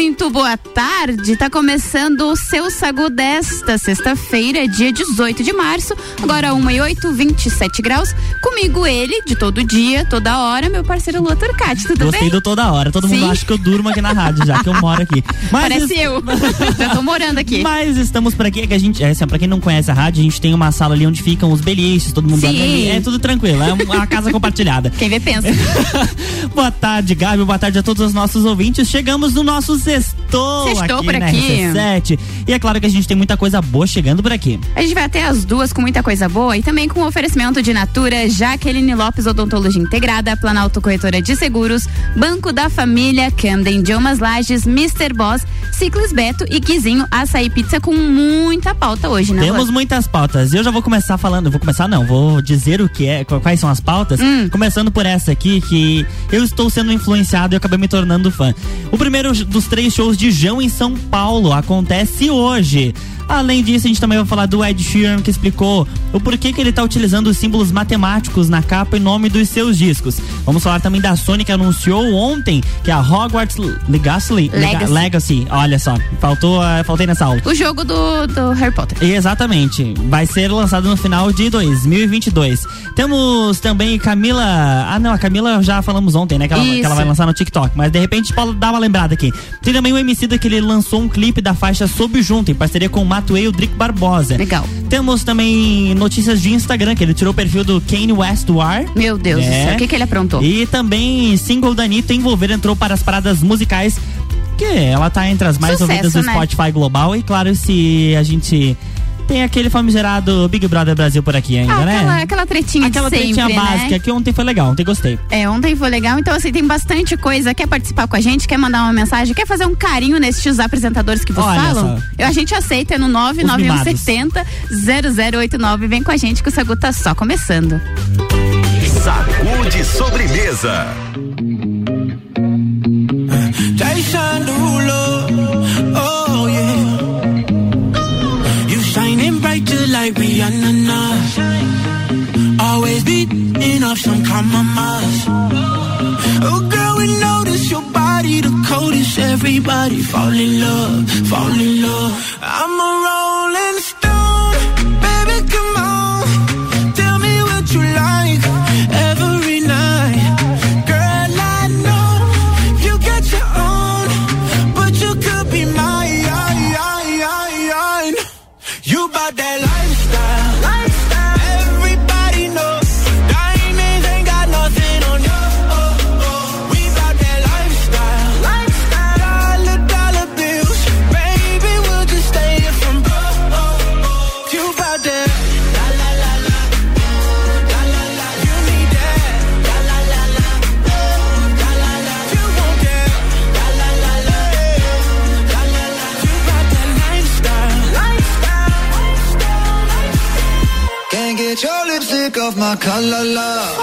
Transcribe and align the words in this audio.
Muito 0.00 0.30
boa 0.30 0.56
tarde, 0.56 1.36
tá 1.36 1.50
começando 1.50 2.22
o 2.22 2.34
seu 2.34 2.70
Sagu 2.70 3.10
desta 3.10 3.76
sexta-feira, 3.76 4.66
dia 4.66 4.90
18 4.90 5.44
de 5.44 5.52
março, 5.52 5.94
agora 6.22 6.54
1 6.54 6.70
e 6.70 6.80
8, 6.80 7.12
27 7.12 7.82
graus. 7.82 8.14
Comigo 8.42 8.86
ele, 8.86 9.22
de 9.26 9.36
todo 9.36 9.62
dia, 9.62 10.06
toda 10.06 10.38
hora, 10.38 10.70
meu 10.70 10.82
parceiro 10.82 11.20
Lua 11.20 11.36
Turcati, 11.36 11.86
tudo 11.86 12.06
Gostei 12.06 12.22
bem? 12.22 12.30
do 12.30 12.40
toda 12.40 12.72
hora, 12.72 12.90
todo 12.90 13.06
mundo 13.06 13.20
Sim. 13.20 13.30
acha 13.30 13.44
que 13.44 13.52
eu 13.52 13.58
durmo 13.58 13.90
aqui 13.90 14.00
na 14.00 14.12
rádio, 14.12 14.46
já 14.46 14.64
que 14.64 14.70
eu 14.70 14.80
moro 14.80 15.02
aqui. 15.02 15.22
Mas 15.52 15.68
Parece 15.68 15.98
eu, 15.98 16.22
já 16.78 16.94
tô 16.94 17.02
morando 17.02 17.36
aqui. 17.36 17.60
Mas 17.62 17.98
estamos 17.98 18.34
por 18.34 18.46
aqui, 18.46 18.60
é 18.60 18.66
que 18.66 18.72
a 18.72 18.78
gente, 18.78 19.04
é, 19.04 19.10
assim, 19.10 19.26
pra 19.26 19.38
quem 19.38 19.46
não 19.46 19.60
conhece 19.60 19.90
a 19.90 19.94
rádio, 19.94 20.20
a 20.20 20.24
gente 20.24 20.40
tem 20.40 20.54
uma 20.54 20.72
sala 20.72 20.94
ali 20.94 21.06
onde 21.06 21.22
ficam 21.22 21.52
os 21.52 21.60
beliches, 21.60 22.10
todo 22.10 22.26
mundo 22.26 22.46
ali, 22.46 22.88
é 22.88 23.02
tudo 23.02 23.18
tranquilo, 23.18 23.62
é 23.62 23.74
uma 23.74 24.06
casa 24.06 24.32
compartilhada. 24.32 24.88
Quem 24.98 25.10
vê 25.10 25.20
pensa. 25.20 25.48
boa 26.54 26.70
tarde, 26.70 27.14
Gabi, 27.14 27.44
boa 27.44 27.58
tarde 27.58 27.78
a 27.78 27.82
todos 27.82 28.06
os 28.06 28.14
nossos 28.14 28.46
ouvintes. 28.46 28.88
Chegamos 28.88 29.34
no 29.34 29.42
nosso 29.42 29.78
sextou, 29.90 30.68
Sextou 30.68 30.96
aqui 30.98 31.04
por 31.06 31.18
na 31.18 31.26
aqui. 31.26 31.58
RC7. 31.62 32.18
E 32.46 32.52
é 32.52 32.58
claro 32.58 32.80
que 32.80 32.86
a 32.86 32.90
gente 32.90 33.06
tem 33.08 33.16
muita 33.16 33.36
coisa 33.36 33.60
boa 33.60 33.86
chegando 33.86 34.22
por 34.22 34.32
aqui. 34.32 34.58
A 34.76 34.82
gente 34.82 34.94
vai 34.94 35.04
até 35.04 35.24
as 35.24 35.44
duas 35.44 35.72
com 35.72 35.80
muita 35.80 36.02
coisa 36.02 36.28
boa 36.28 36.56
e 36.56 36.62
também 36.62 36.88
com 36.88 37.02
oferecimento 37.06 37.62
de 37.62 37.72
Natura, 37.72 38.28
Jaqueline 38.28 38.94
Lopes 38.94 39.26
Odontologia 39.26 39.82
Integrada, 39.82 40.36
Planalto 40.36 40.80
Corretora 40.80 41.20
de 41.20 41.34
Seguros, 41.36 41.86
Banco 42.16 42.52
da 42.52 42.70
Família, 42.70 43.30
Camden 43.30 43.80
Idiomas 43.80 44.18
Lages, 44.18 44.66
Mr. 44.66 45.12
Boss, 45.14 45.42
Ciclis 45.72 46.12
Beto 46.12 46.44
e 46.48 46.60
Quizinho 46.60 47.06
Açaí 47.10 47.50
Pizza 47.50 47.80
com 47.80 47.94
muita 47.94 48.74
pauta 48.74 49.08
hoje, 49.08 49.32
né? 49.32 49.42
Temos 49.42 49.64
Lua? 49.64 49.72
muitas 49.72 50.06
pautas. 50.06 50.52
Eu 50.54 50.62
já 50.62 50.70
vou 50.70 50.82
começar 50.82 51.18
falando, 51.18 51.50
vou 51.50 51.60
começar 51.60 51.88
não, 51.88 52.06
vou 52.06 52.40
dizer 52.42 52.80
o 52.80 52.88
que 52.88 53.06
é, 53.06 53.24
qu- 53.24 53.40
quais 53.40 53.58
são 53.60 53.68
as 53.68 53.80
pautas. 53.80 54.20
Hum. 54.20 54.48
Começando 54.50 54.90
por 54.90 55.06
essa 55.06 55.32
aqui, 55.32 55.60
que 55.60 56.06
eu 56.30 56.44
estou 56.44 56.68
sendo 56.70 56.92
influenciado 56.92 57.54
e 57.54 57.56
eu 57.56 57.58
acabei 57.58 57.78
me 57.78 57.88
tornando 57.88 58.30
fã. 58.30 58.54
O 58.92 58.98
primeiro 58.98 59.32
dos 59.44 59.66
três 59.70 59.94
shows 59.94 60.16
de 60.16 60.32
Jão 60.32 60.60
em 60.60 60.68
São 60.68 60.96
Paulo 60.96 61.52
acontece 61.52 62.28
hoje. 62.28 62.92
Além 63.30 63.62
disso, 63.62 63.86
a 63.86 63.88
gente 63.88 64.00
também 64.00 64.18
vai 64.18 64.26
falar 64.26 64.46
do 64.46 64.64
Ed 64.64 64.82
Sheeran, 64.82 65.20
que 65.22 65.30
explicou 65.30 65.86
o 66.12 66.20
porquê 66.20 66.52
que 66.52 66.60
ele 66.60 66.70
está 66.70 66.82
utilizando 66.82 67.28
os 67.28 67.36
símbolos 67.38 67.70
matemáticos 67.70 68.48
na 68.48 68.62
capa 68.62 68.96
em 68.96 69.00
nome 69.00 69.28
dos 69.28 69.48
seus 69.48 69.78
discos. 69.78 70.18
Vamos 70.44 70.62
falar 70.62 70.80
também 70.80 71.00
da 71.00 71.14
Sony, 71.16 71.44
que 71.44 71.52
anunciou 71.52 72.12
ontem 72.14 72.60
que 72.82 72.90
a 72.90 72.98
Hogwarts 73.00 73.56
Legacy, 73.88 74.32
Lega- 74.52 74.58
Legacy. 74.58 74.92
Legacy 74.92 75.46
olha 75.50 75.78
só, 75.78 75.96
faltou, 76.20 76.62
eh, 76.64 76.82
faltei 76.84 77.06
nessa 77.06 77.24
aula. 77.26 77.40
O 77.44 77.54
jogo 77.54 77.84
do, 77.84 78.26
do 78.26 78.50
Harry 78.52 78.74
Potter. 78.74 78.98
Exatamente. 79.02 79.94
Vai 80.08 80.26
ser 80.26 80.50
lançado 80.50 80.88
no 80.88 80.96
final 80.96 81.32
de 81.32 81.48
2022. 81.50 82.64
Temos 82.96 83.60
também 83.60 83.98
Camila. 83.98 84.42
Ah, 84.88 84.98
não, 84.98 85.12
a 85.12 85.18
Camila 85.18 85.62
já 85.62 85.80
falamos 85.82 86.14
ontem, 86.14 86.38
né? 86.38 86.48
Que 86.48 86.54
ela, 86.54 86.64
que 86.64 86.82
ela 86.84 86.94
vai 86.94 87.04
lançar 87.04 87.26
no 87.26 87.32
TikTok. 87.32 87.76
Mas 87.76 87.92
de 87.92 87.98
repente 88.00 88.32
pode 88.32 88.54
dar 88.54 88.70
uma 88.70 88.78
lembrada 88.78 89.14
aqui. 89.14 89.32
Tem 89.62 89.72
também 89.72 89.92
o 89.92 89.98
MC 89.98 90.26
que 90.38 90.48
ele 90.48 90.60
lançou 90.60 91.00
um 91.00 91.08
clipe 91.08 91.40
da 91.40 91.54
faixa 91.54 91.86
Sob 91.86 92.20
Junto, 92.22 92.50
em 92.50 92.54
parceria 92.54 92.88
com 92.88 93.02
o 93.02 93.06
E 93.36 93.46
o 93.48 93.52
Drico 93.52 93.74
Barbosa. 93.76 94.36
Legal. 94.36 94.64
Temos 94.88 95.22
também 95.24 95.94
notícias 95.94 96.42
de 96.42 96.52
Instagram, 96.52 96.94
que 96.94 97.04
ele 97.04 97.14
tirou 97.14 97.32
o 97.32 97.34
perfil 97.34 97.62
do 97.64 97.80
Kanye 97.80 98.12
West 98.12 98.44
do 98.46 98.60
ar. 98.60 98.84
Meu 98.96 99.16
Deus 99.16 99.44
É. 99.44 99.66
céu, 99.66 99.74
o 99.74 99.78
que, 99.78 99.86
que 99.86 99.94
ele 99.94 100.02
aprontou? 100.04 100.42
E 100.42 100.66
também 100.66 101.36
single 101.36 101.74
da 101.74 101.84
Anitta 101.84 102.12
Envolver 102.12 102.50
entrou 102.50 102.74
para 102.74 102.94
as 102.94 103.02
paradas 103.02 103.42
musicais. 103.42 103.98
Que 104.58 104.64
ela 104.64 105.08
tá 105.08 105.26
entre 105.28 105.48
as 105.48 105.56
mais 105.58 105.78
Sucesso, 105.78 105.90
ouvidas 105.92 106.12
do 106.12 106.22
né? 106.22 106.32
Spotify 106.32 106.70
Global. 106.70 107.16
E 107.16 107.22
claro, 107.22 107.54
se 107.54 108.14
a 108.18 108.22
gente 108.22 108.76
tem 109.30 109.44
aquele 109.44 109.70
famigerado 109.70 110.48
Big 110.48 110.66
Brother 110.66 110.92
Brasil 110.96 111.22
por 111.22 111.36
aqui 111.36 111.56
ainda, 111.56 111.72
Ah, 111.72 111.84
né? 111.84 111.96
aquela, 111.98 112.22
aquela 112.22 112.46
tretinha 112.46 112.88
Aquela 112.88 113.08
de 113.08 113.16
sempre, 113.16 113.32
tretinha 113.34 113.48
né? 113.48 113.54
básica 113.54 113.98
que 114.00 114.10
ontem 114.10 114.32
foi 114.32 114.42
legal, 114.42 114.68
ontem 114.70 114.82
gostei. 114.84 115.20
É, 115.30 115.48
ontem 115.48 115.76
foi 115.76 115.88
legal, 115.88 116.18
então 116.18 116.34
assim, 116.34 116.50
tem 116.50 116.66
bastante 116.66 117.16
coisa. 117.16 117.54
Quer 117.54 117.68
participar 117.68 118.08
com 118.08 118.16
a 118.16 118.20
gente? 118.20 118.48
Quer 118.48 118.58
mandar 118.58 118.82
uma 118.82 118.92
mensagem? 118.92 119.32
Quer 119.32 119.46
fazer 119.46 119.66
um 119.66 119.74
carinho 119.76 120.18
nesses 120.18 120.58
apresentadores 120.58 121.24
que 121.24 121.32
vos 121.32 121.44
Olha 121.44 121.60
falam? 121.60 121.98
só. 121.98 122.04
Eu, 122.18 122.26
a 122.26 122.32
gente 122.32 122.52
aceita, 122.56 122.96
é 122.96 122.98
no 122.98 123.06
99170 123.06 124.44
0089. 125.38 125.86
Vem 125.86 126.02
com 126.02 126.10
a 126.10 126.16
gente 126.16 126.42
que 126.42 126.48
o 126.48 126.52
Sagu 126.52 126.74
tá 126.74 126.92
só 126.92 127.14
começando. 127.14 127.80
Sacude 129.04 129.84
sobremesa. 129.84 130.86
Like 140.12 140.26
Rihanna. 140.26 140.72
now. 140.86 142.64
Always 142.64 143.04
beating 143.04 143.82
off 143.82 143.98
some 143.98 144.24
compromise. 144.24 145.24
Oh 146.42 146.68
girl, 146.70 146.96
we 146.98 147.06
notice 147.20 147.70
your 147.70 147.82
body 147.92 148.40
the 148.40 148.64
coldest. 148.68 149.18
Everybody 149.18 150.02
fall 150.02 150.32
in 150.32 150.60
love, 150.60 151.10
fall 151.28 151.60
in 151.66 151.82
love. 151.82 152.38
I'm 152.42 152.80
a 152.88 152.90
rolling 153.06 153.69
la, 202.70 202.76
call 202.76 203.10
la 203.10 203.22
la. 203.22 203.79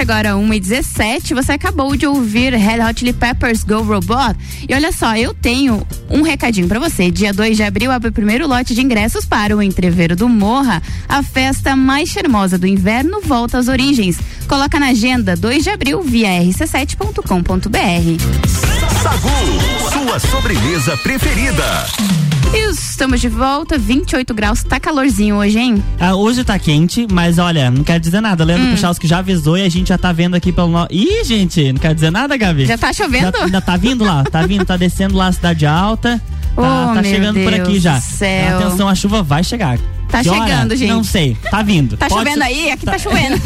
agora 0.00 0.36
1 0.36 0.54
e 0.54 0.60
17. 0.60 1.34
Você 1.34 1.52
acabou 1.52 1.94
de 1.94 2.06
ouvir 2.06 2.54
Red 2.54 2.82
Hot 2.82 2.98
Chili 2.98 3.12
Peppers 3.12 3.62
Go 3.62 3.82
Robot. 3.82 4.34
E 4.68 4.74
olha 4.74 4.92
só, 4.92 5.14
eu 5.14 5.34
tenho 5.34 5.86
um 6.08 6.22
recadinho 6.22 6.66
para 6.66 6.80
você. 6.80 7.10
Dia 7.10 7.32
2 7.32 7.56
de 7.56 7.62
abril 7.62 7.90
abre 7.90 8.08
o 8.08 8.12
primeiro 8.12 8.48
lote 8.48 8.74
de 8.74 8.80
ingressos 8.80 9.26
para 9.26 9.56
o 9.56 9.62
Entreveiro 9.62 10.16
do 10.16 10.28
Morra. 10.28 10.82
A 11.08 11.22
festa 11.22 11.76
mais 11.76 12.08
charmosa 12.08 12.56
do 12.56 12.66
inverno 12.66 13.20
volta 13.20 13.58
às 13.58 13.68
origens. 13.68 14.18
Coloca 14.48 14.80
na 14.80 14.88
agenda 14.88 15.36
2 15.36 15.64
de 15.64 15.70
abril 15.70 16.02
via 16.02 16.28
rc7.com.br. 16.28 17.70
Sagu, 19.02 19.28
sua 19.92 20.18
sobremesa 20.18 20.96
preferida. 20.98 22.29
Estamos 22.52 23.20
de 23.20 23.28
volta, 23.28 23.78
28 23.78 24.34
graus, 24.34 24.64
tá 24.64 24.80
calorzinho 24.80 25.36
hoje, 25.36 25.58
hein? 25.58 25.82
Ah, 25.98 26.16
hoje 26.16 26.42
tá 26.42 26.58
quente, 26.58 27.06
mas 27.10 27.38
olha, 27.38 27.70
não 27.70 27.84
quero 27.84 28.00
dizer 28.00 28.20
nada. 28.20 28.44
Leandro 28.44 28.66
hum. 28.66 28.70
Puchalski 28.72 29.06
já 29.06 29.18
avisou 29.18 29.56
e 29.56 29.62
a 29.62 29.68
gente 29.68 29.88
já 29.88 29.98
tá 29.98 30.12
vendo 30.12 30.34
aqui 30.34 30.50
pelo 30.50 30.68
nosso. 30.68 30.88
Ih, 30.92 31.22
gente, 31.24 31.72
não 31.72 31.80
quero 31.80 31.94
dizer 31.94 32.10
nada, 32.10 32.36
Gabi. 32.36 32.66
Já 32.66 32.76
tá 32.76 32.92
chovendo? 32.92 33.38
Já, 33.38 33.44
ainda 33.44 33.60
tá 33.60 33.76
vindo 33.76 34.04
lá, 34.04 34.24
tá 34.24 34.42
vindo, 34.42 34.64
tá 34.64 34.76
descendo 34.76 35.16
lá 35.16 35.28
a 35.28 35.32
cidade 35.32 35.64
alta. 35.64 36.20
Tá, 36.56 36.90
oh, 36.90 36.94
tá 36.94 37.02
chegando 37.04 37.34
Deus 37.34 37.50
por 37.50 37.60
aqui 37.60 37.78
já. 37.78 38.00
Céu. 38.00 38.58
Atenção, 38.58 38.88
a 38.88 38.94
chuva 38.94 39.22
vai 39.22 39.44
chegar. 39.44 39.78
Tá 40.08 40.22
chegando, 40.22 40.74
gente. 40.74 40.90
Não 40.90 41.04
sei, 41.04 41.36
tá 41.50 41.62
vindo. 41.62 41.96
Tá 41.96 42.08
Pode 42.08 42.28
chovendo 42.28 42.44
aí? 42.44 42.72
Aqui 42.72 42.84
tá, 42.84 42.92
tá 42.92 42.98
chovendo. 42.98 43.36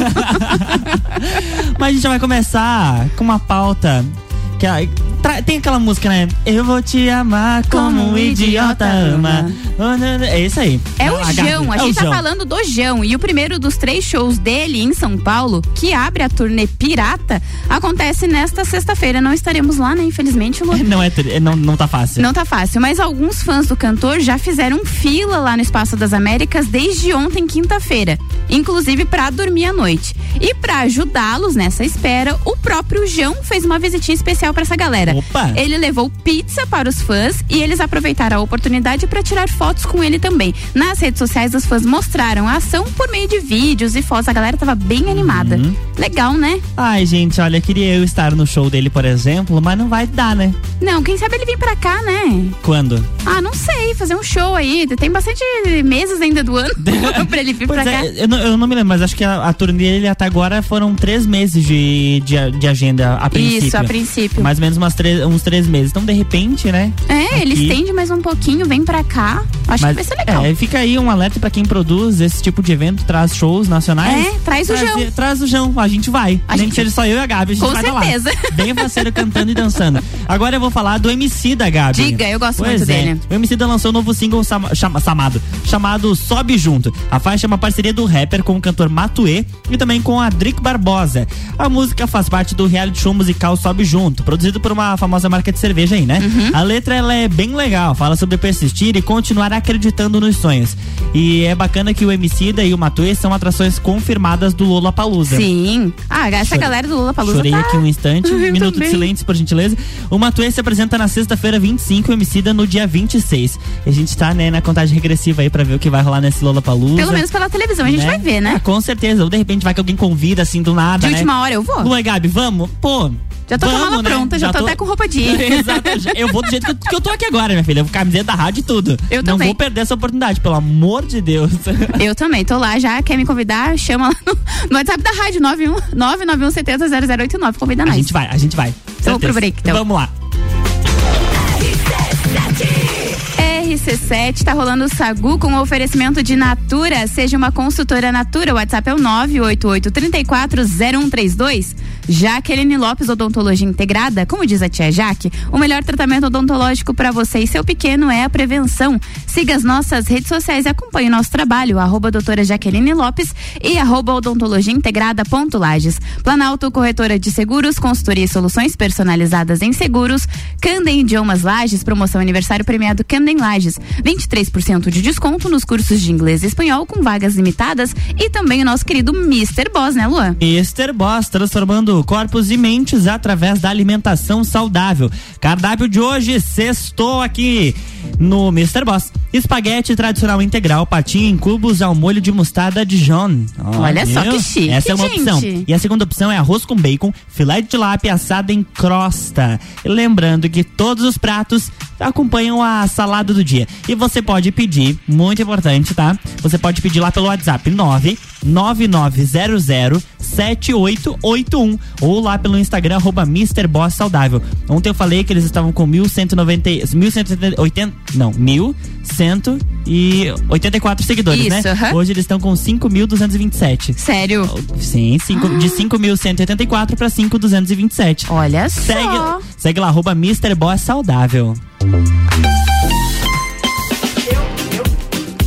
Mas 1.79 1.89
a 1.89 1.93
gente 1.93 2.09
vai 2.09 2.19
começar 2.19 3.07
com 3.17 3.23
uma 3.23 3.39
pauta 3.39 4.03
que, 4.59 4.67
tem 5.43 5.59
aquela 5.59 5.79
música, 5.79 6.09
né? 6.09 6.29
Eu 6.45 6.65
vou 6.65 6.83
te 6.83 7.09
amar 7.09 7.67
como, 7.69 7.99
como 7.99 8.13
um 8.13 8.19
idiota, 8.19 8.85
idiota 8.85 8.85
ama. 8.87 9.43
Né, 9.79 10.19
né. 10.19 10.29
É 10.31 10.41
isso 10.41 10.61
aí. 10.61 10.81
É 10.99 11.11
o 11.11 11.25
Jão, 11.33 11.73
a 11.73 11.77
é 11.77 11.79
gente 11.79 11.99
é 11.99 12.03
tá 12.03 12.11
falando 12.11 12.45
do 12.45 12.63
Jão. 12.65 13.05
E 13.05 13.15
o 13.17 13.19
primeiro 13.19 13.59
dos 13.59 13.77
três 13.77 14.05
shows 14.05 14.39
dele 14.39 14.83
em 14.83 14.93
São 14.93 15.17
Paulo, 15.17 15.63
que 15.75 15.93
abre 15.93 16.23
a 16.23 16.29
turnê 16.29 16.67
Pirata, 16.67 17.43
acontece 17.69 18.27
nesta 18.27 18.65
sexta-feira. 18.65 19.21
Não 19.21 19.33
estaremos 19.33 19.79
lá, 19.79 19.95
né? 19.95 20.03
Infelizmente. 20.05 20.63
Lu... 20.63 20.77
não, 20.85 21.03
é, 21.03 21.11
não, 21.41 21.57
não 21.57 21.77
tá 21.77 21.89
fácil. 21.89 22.23
Não 22.23 22.33
tá 22.33 22.45
fácil, 22.45 22.81
mas 22.81 23.01
alguns 23.01 23.43
fãs 23.43 23.67
do 23.67 23.77
cantor 23.77 24.21
já 24.21 24.39
fizeram 24.39 24.85
fila 24.85 25.39
lá 25.39 25.57
no 25.57 25.63
Espaço 25.63 25.97
das 25.97 26.13
Américas 26.13 26.67
desde 26.67 27.15
ontem, 27.15 27.47
quinta-feira. 27.47 28.19
Inclusive 28.49 29.05
para 29.05 29.31
dormir 29.31 29.67
à 29.67 29.73
noite. 29.73 30.15
E 30.41 30.55
para 30.55 30.81
ajudá-los 30.81 31.55
nessa 31.55 31.85
espera, 31.85 32.39
o 32.45 32.57
próprio 32.57 33.07
Jão 33.07 33.37
fez 33.43 33.65
uma 33.65 33.79
visitinha 33.79 34.15
especial 34.15 34.44
pra 34.53 34.63
essa 34.63 34.77
galera. 34.77 35.15
Opa! 35.15 35.53
Ele 35.57 35.79
levou 35.79 36.11
pizza 36.11 36.67
para 36.67 36.89
os 36.89 37.01
fãs 37.01 37.45
e 37.49 37.63
eles 37.63 37.81
aproveitaram 37.81 38.39
a 38.39 38.41
oportunidade 38.41 39.07
pra 39.07 39.23
tirar 39.23 39.49
fotos 39.49 39.87
com 39.87 40.03
ele 40.03 40.19
também. 40.19 40.55
Nas 40.75 40.99
redes 40.99 41.19
sociais, 41.19 41.55
os 41.55 41.65
fãs 41.65 41.85
mostraram 41.85 42.47
a 42.49 42.57
ação 42.57 42.85
por 42.97 43.11
meio 43.11 43.29
de 43.29 43.39
vídeos 43.41 43.95
e 43.97 44.03
fotos. 44.03 44.29
A 44.29 44.33
galera 44.33 44.57
tava 44.57 44.75
bem 44.75 45.11
animada. 45.11 45.57
Uhum. 45.57 45.75
Legal, 45.99 46.35
né? 46.35 46.61
Ai, 46.77 47.07
gente, 47.07 47.41
olha, 47.41 47.61
queria 47.61 47.95
eu 47.95 48.05
estar 48.05 48.35
no 48.35 48.47
show 48.47 48.69
dele, 48.69 48.91
por 48.91 49.05
exemplo, 49.05 49.61
mas 49.63 49.79
não 49.79 49.89
vai 49.89 50.07
dar, 50.07 50.35
né? 50.35 50.53
Não, 50.81 51.03
quem 51.03 51.17
sabe 51.17 51.37
ele 51.37 51.47
vir 51.47 51.59
pra 51.59 51.77
cá, 51.77 52.03
né? 52.03 52.45
Quando? 52.63 53.05
Ah, 53.25 53.41
não 53.41 53.55
sei, 53.55 53.95
fazer 53.95 54.17
um 54.17 54.23
show 54.23 54.55
aí. 54.57 54.87
Tem 54.97 55.11
bastante 55.11 55.43
meses 55.85 56.21
ainda 56.21 56.43
do 56.43 56.57
ano 56.57 56.75
pra 57.29 57.41
ele 57.41 57.53
vir 57.53 57.67
Pois 57.67 57.83
pra 57.83 57.91
cá. 57.91 58.05
é, 58.05 58.25
eu 58.25 58.29
não, 58.29 58.39
eu 58.39 58.57
não 58.57 58.67
me 58.67 58.75
lembro, 58.75 58.89
mas 58.89 59.03
acho 59.03 59.15
que 59.17 59.25
a, 59.25 59.45
a 59.45 59.53
turnê 59.53 59.95
dele 59.95 60.09
até 60.09 60.25
agora 60.25 60.63
foram 60.63 60.95
três 60.95 61.27
meses 61.27 61.65
de, 61.65 62.23
de, 62.25 62.51
de 62.59 62.67
agenda 62.67 63.15
a 63.15 63.31
princípio. 63.31 63.69
Isso, 63.69 63.77
a 63.77 63.85
princípio. 63.85 64.34
Mais 64.41 64.59
ou 64.59 64.63
menos 64.63 64.77
umas 64.77 64.95
três, 64.95 65.25
uns 65.25 65.43
três 65.43 65.67
meses. 65.67 65.91
Então, 65.91 66.05
de 66.05 66.13
repente, 66.13 66.71
né? 66.71 66.93
É, 67.09 67.41
ele 67.41 67.53
aqui- 67.55 67.69
estende 67.69 67.93
mais 67.93 68.11
um 68.11 68.21
pouquinho, 68.21 68.67
vem 68.67 68.85
pra 68.85 69.03
cá. 69.05 69.43
Acho 69.69 69.87
que 69.87 69.93
vai 69.95 70.05
ser 70.05 70.15
legal. 70.17 70.45
É, 70.45 70.55
fica 70.55 70.79
aí 70.79 70.99
um 70.99 71.11
alerta 71.11 71.41
pra 71.41 71.51
quem 71.51 71.65
produz 71.65 72.21
esse 72.21 72.43
tipo 72.43 72.63
de 72.63 72.73
evento, 72.73 73.05
traz 73.05 73.35
shows 73.35 73.69
nacionais. 73.69 74.27
É, 74.27 74.31
traz 74.45 74.69
o 74.69 74.77
João. 74.77 75.11
Traz 75.13 75.41
o 75.43 75.47
João, 75.47 75.73
a 75.79 75.89
gente 75.89 76.11
vai. 76.11 76.41
A 76.47 76.53
Nem 76.57 76.65
gente- 76.67 76.71
que 76.71 76.75
seja 76.77 76.91
só 76.91 77.07
eu 77.07 77.17
e 77.17 77.21
a 77.21 77.27
Gabi, 77.27 77.53
a 77.53 77.55
gente 77.55 77.65
Com 77.65 77.73
vai 77.73 77.83
certeza. 77.85 78.31
lá. 78.31 78.51
Bem 78.55 78.75
faceiro 78.75 79.13
cantando 79.13 79.51
e 79.51 79.55
dançando. 79.55 80.01
Agora 80.29 80.57
eu 80.57 80.61
vou 80.61 80.71
falar 80.71 80.99
do 80.99 81.11
MC 81.11 81.55
da 81.57 81.71
Gabi. 81.71 82.05
Diga, 82.05 82.29
eu 82.29 82.39
gosto 82.39 82.59
Pois 82.59 82.81
muito 82.81 82.91
é. 82.91 82.95
dele. 83.05 83.21
O 83.31 83.35
MC 83.35 83.57
da 83.57 83.67
lançou 83.67 83.91
um 83.91 83.95
novo 83.95 84.13
single 84.15 84.43
chama- 84.45 84.75
chamado, 84.75 85.41
chamado 85.65 86.15
Sobe 86.17 86.59
Junto. 86.59 86.93
A 87.11 87.19
faixa 87.19 87.47
é 87.47 87.49
uma 87.49 87.59
parceria 87.59 87.93
do 87.93 88.05
rapper 88.05 88.43
com 88.43 88.57
o 88.57 88.61
cantor 88.61 88.89
Matuê 88.89 89.45
e 89.71 89.77
também 89.77 90.03
com 90.03 90.21
a 90.21 90.29
Drick 90.29 90.61
Barbosa. 90.61 91.27
A 91.59 91.69
música 91.69 92.07
faz 92.07 92.29
parte 92.29 92.55
do 92.55 92.67
reality 92.67 93.01
show 93.01 93.15
musical 93.15 93.57
Sobe 93.57 93.85
Junto, 93.85 94.23
produzido 94.25 94.61
por 94.61 94.73
uma 94.73 94.97
famosa 94.97 95.29
marca 95.29 95.53
de 95.53 95.59
cerveja 95.59 95.95
aí, 95.97 96.07
né? 96.07 96.19
Uhum. 96.21 96.51
A 96.53 96.63
letra 96.63 96.95
ela 96.95 97.15
é 97.15 97.29
bem 97.29 97.55
legal, 97.55 97.95
fala 97.95 98.17
sobre 98.17 98.37
persistir 98.37 98.97
e 98.97 99.03
continuar 99.03 99.53
acreditando 99.53 100.21
nos 100.21 100.37
sonhos. 100.37 100.77
E 101.13 101.45
é 101.45 101.55
bacana 101.55 101.93
que 101.95 102.05
o 102.05 102.11
MC 102.11 102.53
da 102.53 102.65
e 102.65 102.75
o 102.75 102.79
Matuê 102.79 103.15
são 103.15 103.33
atrações 103.33 103.79
confirmadas 103.79 104.55
do 104.55 104.65
Lola 104.65 104.93
Palusa. 104.93 105.37
Sim. 105.37 105.93
Ah, 106.09 106.29
essa 106.29 106.47
Chorei. 106.47 106.61
galera 106.61 106.89
do 106.89 106.97
Lula 106.97 107.15
Palusa 107.15 107.37
Chorei 107.37 107.53
tá... 107.53 107.61
aqui 107.61 107.77
um 107.77 107.87
instante, 107.87 108.31
um 108.33 108.39
Eu 108.41 108.53
minuto 108.53 108.75
também. 108.75 108.89
de 108.89 108.95
silêncio, 108.95 109.27
por 109.27 109.35
gentileza. 109.35 109.77
O 110.11 110.19
Matuê 110.19 110.51
se 110.51 110.61
apresenta 110.61 110.99
na 110.99 111.09
sexta-feira 111.09 111.59
25 111.59 112.11
e 112.11 112.13
o 112.13 112.15
Emicida 112.15 112.53
no 112.53 112.67
dia 112.67 112.87
26. 112.87 113.59
E 113.87 113.89
a 113.89 113.93
gente 113.93 114.17
tá, 114.17 114.35
né, 114.35 114.51
na 114.51 114.61
contagem 114.61 114.95
regressiva 114.95 115.43
aí 115.43 115.51
pra 115.51 115.63
ver 115.65 115.75
o 115.75 115.79
que 115.79 115.91
vai 115.91 116.03
rolar 116.03 116.21
nesse 116.21 116.45
Lola 116.45 116.63
Palusa. 116.63 116.97
Pelo 116.97 117.13
menos 117.13 117.31
pela 117.31 117.49
televisão, 117.49 117.87
a 117.87 117.91
gente 117.91 118.05
vai 118.05 118.19
ver, 118.19 118.41
né? 118.41 118.55
Ah, 118.57 118.61
com 118.61 118.81
certeza. 118.81 119.23
Ou 119.23 119.31
de 119.31 119.37
repente 119.37 119.63
vai 119.63 119.75
que 119.75 119.81
alguém 119.81 119.97
convida 119.97 120.43
assim 120.43 120.63
do 120.63 120.75
nada, 120.75 120.99
De 120.99 121.07
né? 121.07 121.13
última 121.13 121.41
hora 121.41 121.55
eu 121.55 121.63
vou. 121.63 121.83
Luan 121.83 122.01
e 122.01 122.03
Gabi, 122.03 122.29
vamos? 122.29 122.71
Pô. 122.81 123.11
Já 123.49 123.59
tô 123.59 123.67
vamos, 123.67 123.81
mala 123.81 124.03
né? 124.03 124.09
Pronta, 124.17 124.39
já, 124.39 124.53
tô, 124.53 124.59
até 124.65 124.77
com 124.77 124.85
roupa 124.85 125.07
de 125.09 125.21
ir. 125.21 125.41
Exato. 125.61 125.99
já- 125.99 126.13
Eu 126.17 126.29
vou 126.29 126.43
do 126.43 126.51
jeito 126.51 126.65
que 126.67 126.71
eu, 126.73 126.77
que 126.77 126.95
eu 126.97 127.01
tô 127.01 127.11
aqui 127.11 127.25
agora, 127.27 127.53
minha 127.53 127.65
filha. 127.65 127.81
Eu 127.81 127.85
vou 127.85 127.93
camiseta 127.93 128.25
da 128.25 128.35
rádio 128.35 128.61
e 128.61 128.63
tudo. 128.63 128.97
Eu 129.11 129.23
Não 129.23 129.35
também. 129.35 129.49
vou 129.49 129.55
perder 129.55 129.81
essa 129.83 129.95
oportunidade, 129.95 130.41
pelo 130.41 130.55
amor 130.55 131.05
de 131.07 131.21
Deus. 131.21 131.51
Eu 132.01 132.15
também, 132.15 132.45
tô 132.45 132.59
lá 132.59 132.79
já, 132.79 133.01
quer 133.03 133.17
me 133.17 133.25
convidar, 133.27 133.77
chama 133.79 134.09
lá 134.09 134.15
no, 134.27 134.35
no 134.71 134.77
WhatsApp 134.77 135.03
da 135.03 135.11
rádio 135.11 135.41
91 135.41 135.75
991 135.95 136.51
70 136.51 136.89
0089, 136.89 137.59
convida 137.59 137.83
A 137.83 137.87
nós. 137.87 137.97
gente 137.97 138.13
vai, 138.13 138.27
a 138.29 138.37
gente 138.37 138.57
vai. 138.57 138.75
Vamos 139.03 139.21
pro 139.21 139.33
break, 139.33 139.59
então. 139.61 139.75
Vamos 139.77 139.97
lá. 139.97 140.09
RC7 143.65 144.45
tá 144.45 144.53
rolando 144.53 144.85
o 144.85 144.89
Sagu 144.91 145.39
com 145.39 145.59
oferecimento 145.59 146.23
de 146.23 146.37
Natura. 146.37 147.07
Seja 147.07 147.39
uma 147.39 147.51
consultora 147.51 148.13
Natura. 148.13 148.53
O 148.53 148.57
WhatsApp 148.57 148.91
é 148.91 148.95
o 148.95 148.99
988-340132. 148.99 151.75
Jaqueline 152.07 152.77
Lopes 152.77 153.09
Odontologia 153.09 153.67
Integrada. 153.67 154.27
Como 154.27 154.45
diz 154.45 154.61
a 154.61 154.69
tia 154.69 154.93
Jaque, 154.93 155.33
o 155.51 155.57
melhor 155.57 155.83
tratamento 155.83 156.27
odontológico 156.27 156.93
para 156.93 157.11
você 157.11 157.39
e 157.39 157.47
seu 157.47 157.65
pequeno 157.65 158.11
é 158.11 158.25
a 158.25 158.29
prevenção. 158.29 159.01
Siga 159.27 159.57
as 159.57 159.65
nossas 159.65 160.09
redes 160.09 160.29
sociais 160.29 160.67
e 160.67 160.69
acompanhe 160.69 161.09
o 161.09 161.11
nosso 161.11 161.31
trabalho. 161.31 161.79
Arroba 161.79 162.11
doutora 162.11 162.45
Jaqueline 162.45 162.93
Lopes 162.93 163.35
e 163.63 163.79
arroba 163.79 164.13
odontologia 164.13 164.75
integrada 164.75 165.25
ponto 165.25 165.57
Lages. 165.57 165.99
Planalto 166.23 166.71
Corretora 166.71 167.19
de 167.19 167.31
Seguros, 167.31 167.79
consultoria 167.79 168.27
e 168.27 168.29
soluções 168.29 168.77
personalizadas 168.77 169.63
em 169.63 169.73
seguros. 169.73 170.29
Candem 170.61 171.01
Idiomas 171.01 171.41
Lages, 171.43 171.83
promoção 171.83 172.21
aniversário 172.21 172.63
premiado 172.63 173.03
Candem 173.03 173.39
Lages. 173.39 173.54
23% 173.59 174.91
de 174.91 175.03
desconto 175.03 175.49
nos 175.49 175.65
cursos 175.65 176.01
de 176.01 176.11
inglês 176.13 176.43
e 176.43 176.47
espanhol 176.47 176.87
com 176.87 177.03
vagas 177.03 177.35
limitadas. 177.37 177.95
E 178.19 178.29
também 178.31 178.63
o 178.63 178.65
nosso 178.65 178.85
querido 178.85 179.15
Mr. 179.15 179.71
Boss, 179.73 179.95
né, 179.95 180.07
Luan? 180.07 180.37
Mr. 180.41 180.93
Boss, 180.93 181.29
transformando 181.29 182.03
corpos 182.05 182.51
e 182.51 182.57
mentes 182.57 183.07
através 183.07 183.61
da 183.61 183.71
alimentação 183.71 184.43
saudável. 184.45 185.11
Cardápio 185.41 185.89
de 185.89 186.01
hoje, 186.01 186.41
sextou 186.41 187.21
aqui 187.23 187.75
no 188.19 188.49
Mr. 188.49 188.85
Boss. 188.85 189.13
Espaguete 189.33 189.97
tradicional 189.97 190.41
integral, 190.41 190.87
patinho 190.87 191.29
em 191.29 191.37
cubos 191.37 191.83
ao 191.83 191.93
molho 191.95 192.21
de 192.21 192.31
mostarda 192.31 192.87
Dijon. 192.87 193.45
Ó, 193.59 193.79
Olha 193.81 194.07
só 194.07 194.23
que 194.23 194.41
chique, 194.41 194.71
Essa 194.71 194.93
é 194.93 194.95
uma 194.95 195.09
gente. 195.09 195.21
opção. 195.23 195.41
E 195.67 195.75
a 195.75 195.79
segunda 195.79 196.05
opção 196.05 196.31
é 196.31 196.37
arroz 196.39 196.65
com 196.65 196.77
bacon, 196.77 197.13
filé 197.29 197.61
de 197.61 197.67
tilápia 197.69 198.15
assado 198.15 198.53
em 198.53 198.63
crosta. 198.63 199.59
Lembrando 199.85 200.49
que 200.49 200.63
todos 200.63 201.05
os 201.05 201.19
pratos 201.19 201.71
acompanham 201.99 202.63
a 202.63 202.87
salada 202.87 203.35
do 203.35 203.43
dia. 203.45 203.69
E 203.89 203.95
você 203.95 204.21
pode 204.23 204.51
pedir, 204.51 204.99
muito 205.07 205.41
importante, 205.43 205.95
tá? 205.95 206.19
Você 206.43 206.57
pode 206.59 206.81
pedir 206.83 206.99
lá 207.01 207.13
pelo 207.13 207.27
WhatsApp 207.27 207.71
9 207.71 208.19
9900 208.45 210.03
7881 210.19 211.79
ou 212.01 212.19
lá 212.21 212.37
pelo 212.39 212.59
Instagram 212.59 212.97
arroba 212.97 213.23
Mr. 213.23 213.69
Boss 213.69 213.95
Saudável. 213.95 214.43
Ontem 214.69 214.89
eu 214.89 214.95
falei 214.95 215.23
que 215.23 215.33
eles 215.33 215.45
estavam 215.45 215.71
com 215.73 215.87
1190 215.87 216.71
1180 216.95 217.93
não, 218.15 218.33
1184 218.33 221.07
seguidores, 221.07 221.43
Isso, 221.43 221.51
né? 221.51 221.63
aham. 221.71 221.95
Hoje 221.95 222.13
eles 222.13 222.25
estão 222.25 222.41
com 222.41 222.57
5227. 222.57 223.95
Sério. 223.95 224.49
Sim, 224.79 225.19
cinco, 225.25 225.49
de 225.59 225.69
5.184 225.69 226.97
para 226.97 227.09
5.227. 227.09 228.27
Olha 228.31 228.69
Segue, 228.69 229.03
só. 229.03 229.41
segue 229.57 229.81
lá, 229.81 229.89
arroba 229.89 230.13
Mr. 230.13 230.55
Boss 230.55 230.81
Saudável. 230.81 231.55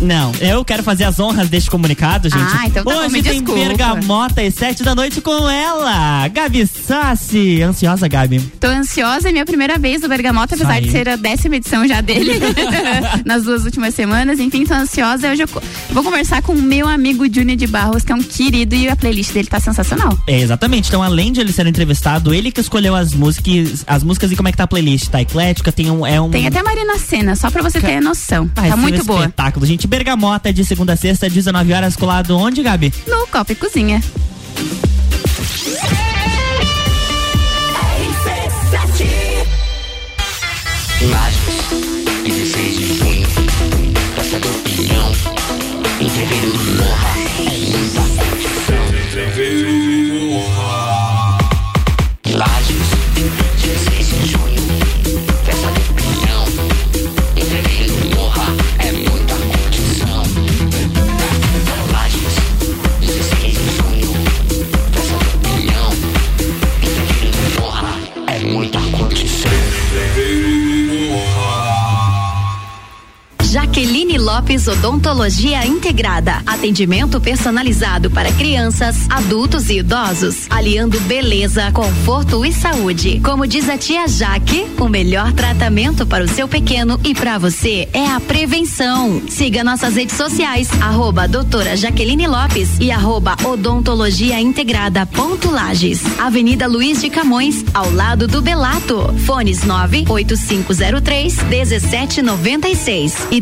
Não, 0.08 0.32
eu 0.40 0.64
quero 0.64 0.84
fazer 0.84 1.04
as 1.04 1.20
honras 1.20 1.50
deste 1.50 1.70
comunicado, 1.70 2.30
gente. 2.30 2.42
Ah, 2.42 2.64
então 2.66 2.84
tá 2.86 2.90
bom, 2.90 2.98
Hoje 2.98 3.12
me 3.12 3.22
tem 3.22 3.44
desculpa. 3.44 3.60
Bergamota 3.60 4.42
às 4.42 4.54
sete 4.54 4.82
da 4.82 4.96
noite 4.96 5.20
com 5.20 5.50
ela, 5.50 6.26
Gabi 6.30 6.66
Sassi. 6.66 7.62
Ansiosa, 7.62 8.08
Gabi? 8.08 8.40
Tô 8.58 8.68
ansiosa, 8.68 9.28
é 9.28 9.32
minha 9.34 9.46
primeira 9.46 9.78
vez 9.78 10.02
no 10.02 10.08
Bergamota, 10.08 10.56
apesar 10.56 10.76
Aí. 10.76 10.84
de 10.84 10.92
ser 10.92 11.10
a 11.10 11.18
décima 11.18 11.58
edição 11.58 11.86
já 11.86 12.00
dele 12.00 12.40
nas 13.26 13.44
duas 13.44 13.66
últimas 13.66 13.94
semanas. 13.94 14.40
Enfim, 14.40 14.66
tô 14.66 14.74
ansiosa. 14.74 15.30
Hoje 15.30 15.44
eu 15.44 15.50
vou 15.92 16.04
conversar 16.04 16.42
com 16.42 16.54
o 16.54 16.62
meu 16.62 16.88
amigo 16.88 17.26
Júnior 17.30 17.58
de 17.58 17.68
Barros, 17.68 18.06
que 18.06 18.12
é 18.14 18.16
um 18.16 18.24
querido, 18.24 18.76
e 18.76 18.88
a 18.88 18.96
playlist 18.96 19.34
dele 19.34 19.50
tá 19.50 19.60
sensacional. 19.60 20.18
É, 20.26 20.40
exatamente. 20.40 20.88
Então, 20.88 21.04
além 21.04 21.34
de 21.34 21.42
ele 21.42 21.52
ser 21.52 21.68
entrevistado, 21.68 22.34
ele 22.34 22.50
que 22.50 22.62
escolheu 22.62 22.96
as 22.96 23.14
músicas, 23.14 23.84
as 23.86 24.04
músicas 24.04 24.32
e 24.32 24.38
como 24.38 24.48
é 24.48 24.52
que 24.52 24.58
tá 24.58 24.64
a 24.64 24.68
playlist. 24.68 25.10
Tá 25.10 25.22
eclética, 25.22 25.70
tem 25.70 25.92
um. 25.92 26.06
É 26.06 26.22
um 26.22 26.30
Tem 26.30 26.48
até 26.48 26.64
Marina 26.64 26.98
Senna, 26.98 27.36
só 27.36 27.52
pra 27.52 27.62
você 27.62 27.82
ter 27.82 28.00
noção. 28.00 28.50
Vai 28.56 28.70
tá 28.70 28.76
ser 28.76 28.82
muito 28.82 29.02
um 29.02 29.06
boa. 29.06 29.20
espetáculo. 29.20 29.66
Gente, 29.66 29.86
Bergamota 29.98 30.54
de 30.54 30.64
segunda 30.64 30.94
a 30.94 30.96
sexta, 30.96 31.28
19 31.28 31.74
horas, 31.74 31.96
colado 31.96 32.38
onde, 32.38 32.62
Gabi? 32.62 32.94
No 33.08 33.26
Copa 33.26 33.54
e 33.54 33.56
Cozinha. 33.56 34.00
Odontologia 74.68 75.66
Integrada. 75.66 76.42
Atendimento 76.46 77.22
personalizado 77.22 78.12
para 78.12 78.32
crianças, 78.34 79.08
adultos 79.10 79.70
e 79.70 79.80
idosos, 79.80 80.48
aliando 80.50 81.00
beleza, 81.02 81.72
conforto 81.72 82.46
e 82.46 82.52
saúde. 82.52 83.20
Como 83.24 83.48
diz 83.48 83.70
a 83.70 83.78
tia 83.78 84.08
Jaque, 84.08 84.66
o 84.80 84.90
melhor 84.90 85.32
tratamento 85.34 86.06
para 86.06 86.24
o 86.24 86.28
seu 86.28 86.48
pequeno 86.48 87.00
e 87.04 87.16
para 87.16 87.38
você 87.38 87.88
é 87.94 88.06
a 88.08 88.20
prevenção. 88.20 89.22
Siga 89.30 89.64
nossas 89.64 89.96
redes 89.96 90.16
sociais, 90.16 90.70
arroba 90.82 91.28
doutora 91.28 91.76
Jaqueline 91.78 92.28
Lopes 92.28 92.78
e 92.80 92.92
arroba 92.92 93.36
odontologia 93.46 94.40
integrada 94.40 95.06
ponto 95.06 95.50
Lages. 95.50 96.02
Avenida 96.20 96.68
Luiz 96.68 97.02
de 97.02 97.10
Camões, 97.10 97.64
ao 97.74 97.92
lado 97.92 98.28
do 98.28 98.42
Belato. 98.42 99.14
Fones 99.26 99.64
98503 99.64 101.44
1796 101.44 103.28
e 103.32 103.42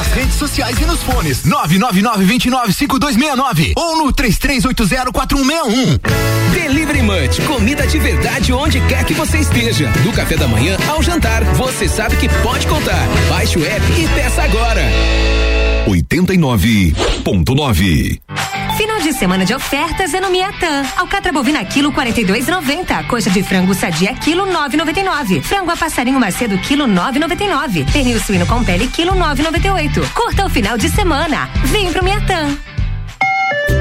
Nas 0.00 0.12
redes 0.12 0.34
sociais 0.36 0.78
e 0.80 0.86
nos 0.86 1.02
fones 1.02 1.42
999-295269 1.42 3.74
ou 3.76 3.98
no 3.98 4.10
33804161. 4.14 6.00
Delivery 6.54 7.02
Munch, 7.02 7.42
comida 7.42 7.86
de 7.86 7.98
verdade 7.98 8.50
onde 8.50 8.80
quer 8.86 9.04
que 9.04 9.12
você 9.12 9.36
esteja. 9.36 9.90
Do 10.02 10.10
café 10.14 10.38
da 10.38 10.48
manhã 10.48 10.78
ao 10.88 11.02
jantar, 11.02 11.44
você 11.52 11.86
sabe 11.86 12.16
que 12.16 12.30
pode 12.42 12.66
contar. 12.66 13.06
Baixe 13.28 13.58
o 13.58 13.66
app 13.66 13.84
e 13.92 14.08
peça 14.14 14.42
agora. 14.42 14.80
89.9 15.86 16.94
Final 17.24 17.72
de 17.74 18.20
semana 19.20 19.44
de 19.44 19.52
ofertas 19.52 20.14
é 20.14 20.20
no 20.20 20.30
Miatã. 20.30 20.82
Alcatra 20.96 21.30
bovina 21.30 21.62
quilo 21.62 21.92
42,90. 21.92 23.06
Coxa 23.06 23.28
de 23.28 23.42
frango 23.42 23.74
sadia 23.74 24.14
quilo 24.14 24.46
9,99. 24.46 25.42
Frango 25.42 25.70
a 25.70 25.76
passarinho 25.76 26.18
macedo 26.18 26.56
quilo 26.56 26.86
9,99. 26.86 27.92
Pernil 27.92 28.18
suíno 28.18 28.46
com 28.46 28.64
pele 28.64 28.88
quilo 28.88 29.12
9,98. 29.12 30.10
Curta 30.14 30.46
o 30.46 30.48
final 30.48 30.78
de 30.78 30.88
semana. 30.88 31.50
Vem 31.66 31.92
pro 31.92 32.02
Miatã. 32.02 32.48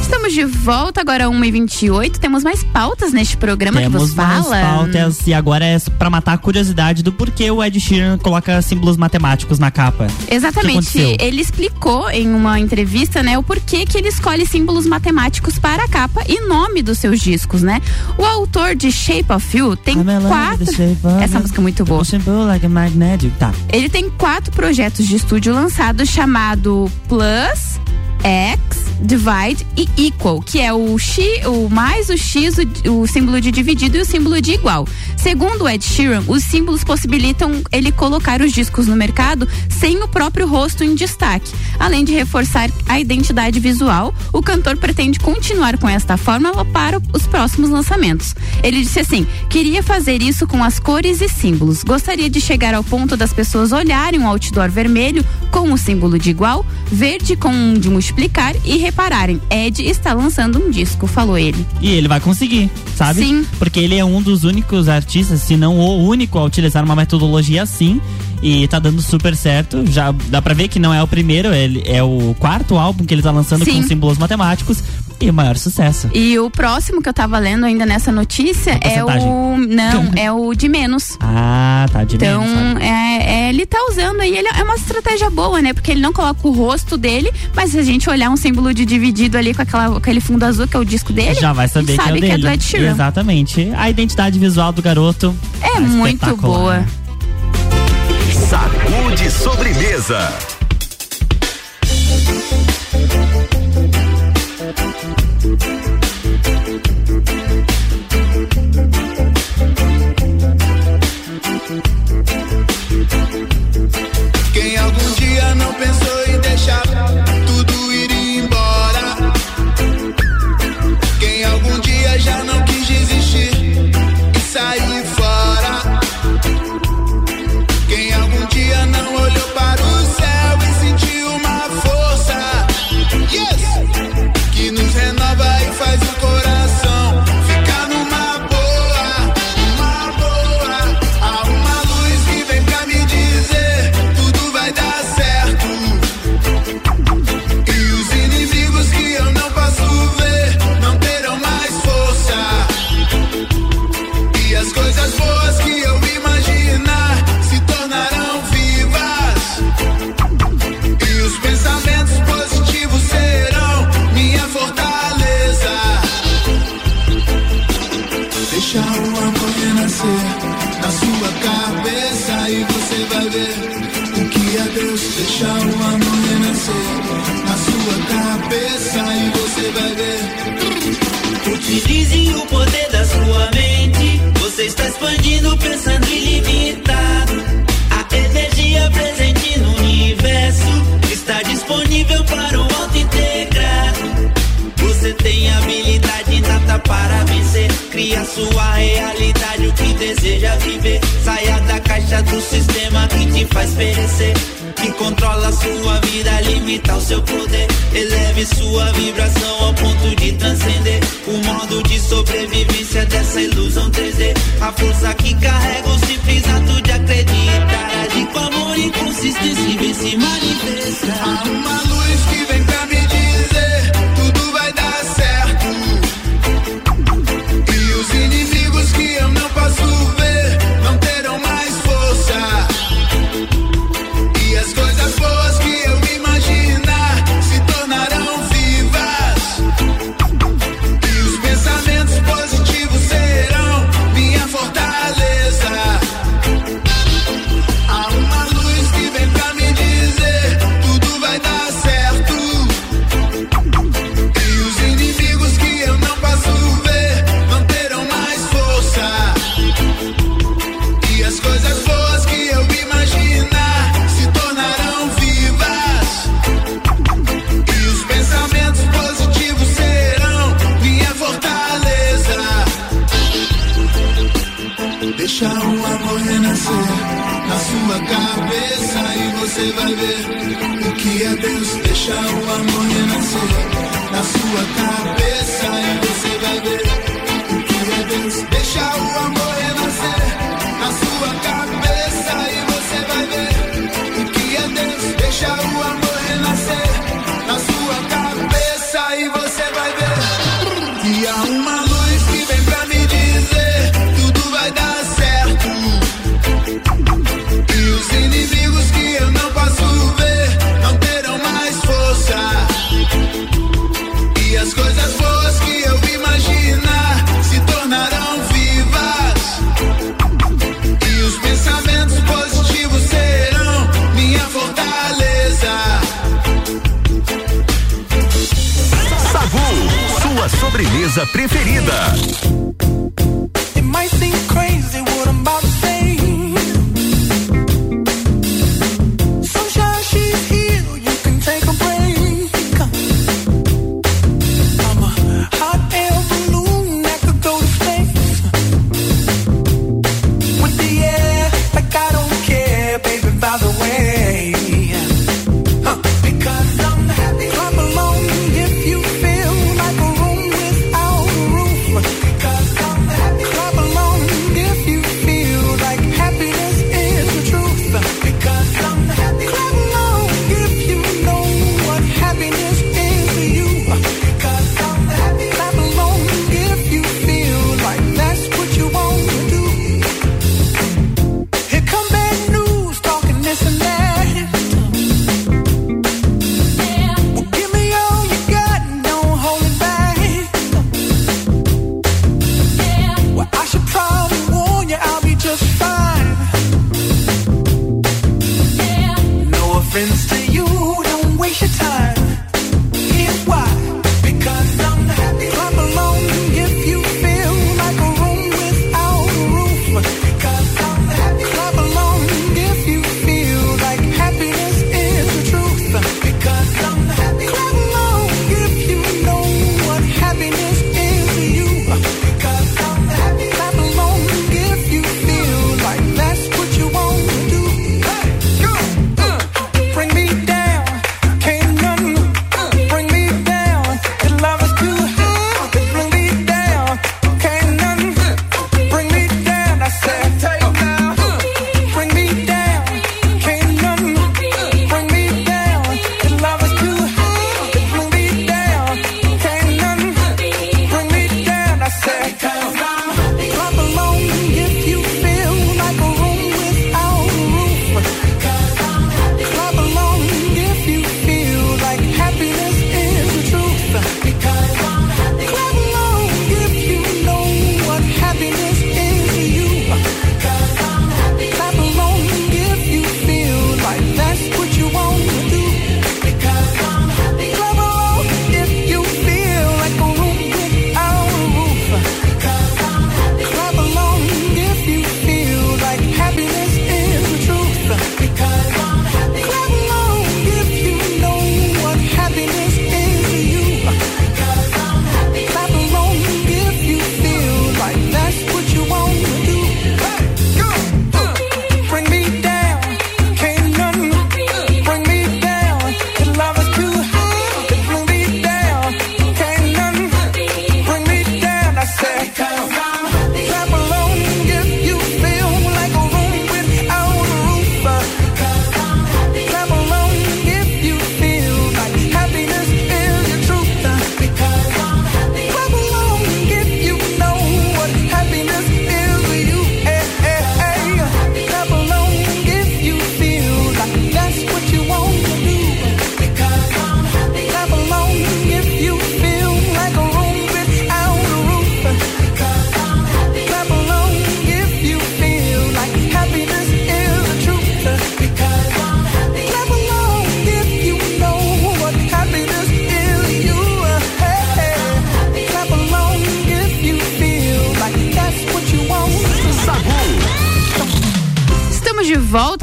Estamos 0.00 0.32
de 0.32 0.44
volta 0.44 1.00
agora 1.00 1.26
1h28. 1.26 2.18
Temos 2.18 2.42
mais 2.42 2.62
pautas 2.64 3.12
neste 3.12 3.36
programa 3.36 3.78
que 3.78 3.84
Temos 3.84 4.02
vos 4.02 4.14
mais 4.14 4.44
fala. 4.44 4.60
pautas 4.60 5.26
e 5.26 5.34
agora 5.34 5.64
é 5.64 5.78
pra 5.98 6.08
matar 6.10 6.32
a 6.34 6.38
curiosidade 6.38 7.02
do 7.02 7.12
porquê 7.12 7.50
o 7.50 7.62
Ed 7.62 7.78
Sheeran 7.78 8.18
coloca 8.18 8.60
símbolos 8.62 8.96
matemáticos 8.96 9.58
na 9.58 9.70
capa. 9.70 10.06
Que 10.26 10.34
Exatamente. 10.34 11.16
Ele 11.20 11.40
explicou 11.40 12.10
em 12.10 12.32
uma 12.32 12.58
entrevista, 12.58 13.22
né, 13.22 13.38
o 13.38 13.42
porquê 13.42 13.84
que 13.84 13.98
ele 13.98 14.08
escolhe 14.08 14.46
símbolos 14.46 14.86
matemáticos 14.86 15.58
para 15.58 15.84
a 15.84 15.88
capa 15.88 16.22
e 16.28 16.40
nome 16.46 16.82
dos 16.82 16.98
seus 16.98 17.20
discos, 17.20 17.62
né? 17.62 17.80
O 18.16 18.24
autor 18.24 18.74
de 18.74 18.90
Shape 18.90 19.32
of 19.32 19.56
You 19.56 19.76
tem 19.76 19.96
quatro. 20.26 20.66
Essa 21.22 21.38
música 21.40 21.60
é 21.60 21.62
muito 21.62 21.84
boa. 21.84 22.02
Like 22.46 22.66
a 22.66 22.68
magnetic. 22.68 23.32
Tá. 23.38 23.52
Ele 23.72 23.88
tem 23.88 24.10
quatro 24.10 24.52
projetos 24.52 25.06
de 25.06 25.16
estúdio 25.16 25.52
lançados 25.54 26.08
chamado 26.08 26.90
Plus, 27.08 27.78
X, 28.22 28.88
Divide 29.00 29.66
e 29.76 30.06
Equal, 30.06 30.40
que 30.40 30.60
é 30.60 30.72
o 30.72 30.98
X, 30.98 31.46
o 31.46 31.68
mais 31.68 32.08
o 32.08 32.16
X, 32.16 32.56
o, 32.58 33.02
o 33.02 33.06
símbolo 33.06 33.40
de 33.40 33.50
dividido 33.50 33.96
e 33.96 34.00
o 34.00 34.04
símbolo 34.04 34.40
de 34.40 34.52
igual. 34.52 34.86
Segundo 35.16 35.68
Ed 35.68 35.84
Sheeran, 35.84 36.24
os 36.26 36.42
símbolos 36.44 36.84
possibilitam 36.84 37.62
ele 37.70 37.92
colocar 37.92 38.40
os 38.40 38.52
discos 38.52 38.86
no 38.86 38.96
mercado 38.96 39.48
sem 39.68 40.02
o 40.02 40.08
próprio 40.08 40.46
rosto 40.46 40.82
em 40.82 40.94
destaque. 40.94 41.52
Além 41.78 42.04
de 42.04 42.12
reforçar 42.12 42.70
a 42.86 42.98
identidade 42.98 43.60
visual, 43.60 44.14
o 44.32 44.42
cantor 44.42 44.76
pretende 44.76 45.20
continuar 45.20 45.78
com 45.78 45.88
esta 45.88 46.16
fórmula 46.16 46.64
para 46.64 47.00
os 47.12 47.26
próximos 47.26 47.70
lançamentos. 47.70 48.34
Ele 48.62 48.80
disse 48.80 49.00
assim: 49.00 49.26
queria 49.48 49.82
fazer 49.82 50.22
isso 50.22 50.46
com 50.46 50.62
as 50.62 50.78
cores 50.78 51.20
e 51.20 51.28
símbolos. 51.28 51.82
Gostaria 51.82 52.28
de 52.28 52.40
chegar 52.40 52.74
ao 52.74 52.84
ponto 52.84 53.16
das 53.16 53.32
pessoas 53.32 53.72
olharem 53.72 54.20
um 54.20 54.26
outdoor 54.26 54.70
vermelho 54.70 55.24
com 55.50 55.72
o 55.72 55.78
símbolo 55.78 56.18
de 56.18 56.30
igual, 56.30 56.64
verde 56.86 57.36
com 57.36 57.50
um 57.50 57.74
de 57.74 57.88
multiplicar 58.08 58.54
e 58.64 58.76
repararem, 58.76 59.40
Ed 59.50 59.82
está 59.82 60.12
lançando 60.12 60.58
um 60.58 60.70
disco, 60.70 61.06
falou 61.06 61.36
ele. 61.36 61.64
E 61.80 61.90
ele 61.90 62.08
vai 62.08 62.20
conseguir, 62.20 62.70
sabe? 62.96 63.20
Sim. 63.20 63.46
Porque 63.58 63.78
ele 63.78 63.96
é 63.96 64.04
um 64.04 64.22
dos 64.22 64.44
únicos 64.44 64.88
artistas, 64.88 65.40
se 65.42 65.56
não 65.56 65.78
o 65.78 66.06
único, 66.06 66.38
a 66.38 66.44
utilizar 66.44 66.84
uma 66.84 66.96
metodologia 66.96 67.62
assim. 67.62 68.00
E 68.40 68.68
tá 68.68 68.78
dando 68.78 69.02
super 69.02 69.34
certo. 69.34 69.84
Já 69.90 70.12
dá 70.28 70.40
pra 70.40 70.54
ver 70.54 70.68
que 70.68 70.78
não 70.78 70.94
é 70.94 71.02
o 71.02 71.08
primeiro, 71.08 71.52
ele 71.52 71.82
é 71.84 72.02
o 72.02 72.34
quarto 72.38 72.76
álbum 72.76 73.04
que 73.04 73.12
ele 73.12 73.22
tá 73.22 73.32
lançando 73.32 73.64
Sim. 73.64 73.82
com 73.82 73.88
símbolos 73.88 74.16
matemáticos. 74.16 74.82
E 75.20 75.28
o 75.28 75.34
maior 75.34 75.56
sucesso. 75.56 76.08
E 76.14 76.38
o 76.38 76.48
próximo 76.48 77.02
que 77.02 77.08
eu 77.08 77.12
tava 77.12 77.38
lendo 77.40 77.66
ainda 77.66 77.84
nessa 77.84 78.12
notícia 78.12 78.78
é 78.80 79.02
o. 79.04 79.56
Não, 79.56 80.12
é 80.16 80.30
o 80.30 80.54
de 80.54 80.68
menos. 80.68 81.16
Ah, 81.20 81.86
tá 81.92 82.04
de 82.04 82.14
Então, 82.16 82.40
menos, 82.42 82.72
sabe? 82.74 82.84
é, 82.84 83.46
é, 83.46 83.48
ele 83.48 83.66
tá 83.66 83.78
usando 83.90 84.20
aí, 84.20 84.36
ele 84.36 84.46
é 84.48 84.62
uma 84.62 84.76
estratégia 84.76 85.28
boa, 85.28 85.60
né? 85.60 85.72
Porque 85.72 85.90
ele 85.90 86.00
não 86.00 86.12
coloca 86.12 86.46
o 86.46 86.52
rosto 86.52 86.96
dele, 86.96 87.32
mas 87.54 87.70
se 87.72 87.78
a 87.78 87.82
gente 87.82 88.08
olhar 88.08 88.30
um 88.30 88.36
símbolo 88.36 88.72
de 88.72 88.84
dividido 88.84 89.36
ali 89.36 89.52
com 89.52 89.62
aquela, 89.62 89.96
aquele 89.98 90.20
fundo 90.20 90.44
azul 90.44 90.68
que 90.68 90.76
é 90.76 90.80
o 90.80 90.84
disco 90.84 91.12
dele, 91.12 91.34
Já 91.34 91.52
vai 91.52 91.66
saber 91.66 91.94
que 91.94 92.00
é 92.00 92.02
o 92.02 92.06
sabe 92.06 92.20
dele. 92.20 92.26
que 92.26 92.32
é 92.32 92.38
do 92.38 92.48
Ed 92.48 92.62
Sheeran. 92.64 92.90
Exatamente. 92.92 93.72
A 93.76 93.90
identidade 93.90 94.38
visual 94.38 94.70
do 94.72 94.80
garoto 94.80 95.34
É 95.60 95.72
tá 95.72 95.80
muito 95.80 96.36
boa. 96.36 96.84
Sacude 98.48 99.30
sobremesa. 99.32 100.32
Cria 197.90 198.24
sua 198.24 198.74
realidade, 198.74 199.66
o 199.66 199.72
que 199.72 199.94
deseja 199.94 200.54
viver. 200.56 201.00
Saia 201.24 201.58
da 201.60 201.80
caixa 201.80 202.22
do 202.22 202.40
sistema 202.40 203.08
que 203.08 203.26
te 203.26 203.44
faz 203.46 203.70
perecer. 203.72 204.34
Que 204.76 204.92
controla 204.92 205.50
sua 205.52 206.00
vida, 206.00 206.40
limita 206.42 206.94
o 206.94 207.00
seu 207.00 207.20
poder. 207.22 207.66
Eleve 207.92 208.46
sua 208.46 208.92
vibração 208.92 209.64
ao 209.64 209.74
ponto 209.74 210.16
de 210.16 210.32
transcender. 210.32 211.00
O 211.26 211.36
modo 211.44 211.82
de 211.82 211.98
sobrevivência 211.98 213.04
dessa 213.06 213.40
ilusão 213.40 213.90
3D. 213.90 214.34
A 214.60 214.72
força 214.72 215.14
que 215.14 215.34
carrega 215.34 215.88
o 215.88 215.98
simples 216.06 216.44
ato 216.48 216.82
de 216.82 216.92
acreditar. 216.92 217.90
Agir 218.04 218.26
com 218.28 218.38
amor 218.38 218.78
e 218.78 218.90
consistência 218.92 219.78
vem 219.78 219.94
se 219.94 220.16
manifestar. 220.16 221.22
Há 221.22 221.48
uma 221.48 221.82
luz 221.94 222.20
que 222.30 222.52
vem 222.52 222.64
pra 222.64 222.86
me 222.86 223.00
dizer 223.06 223.77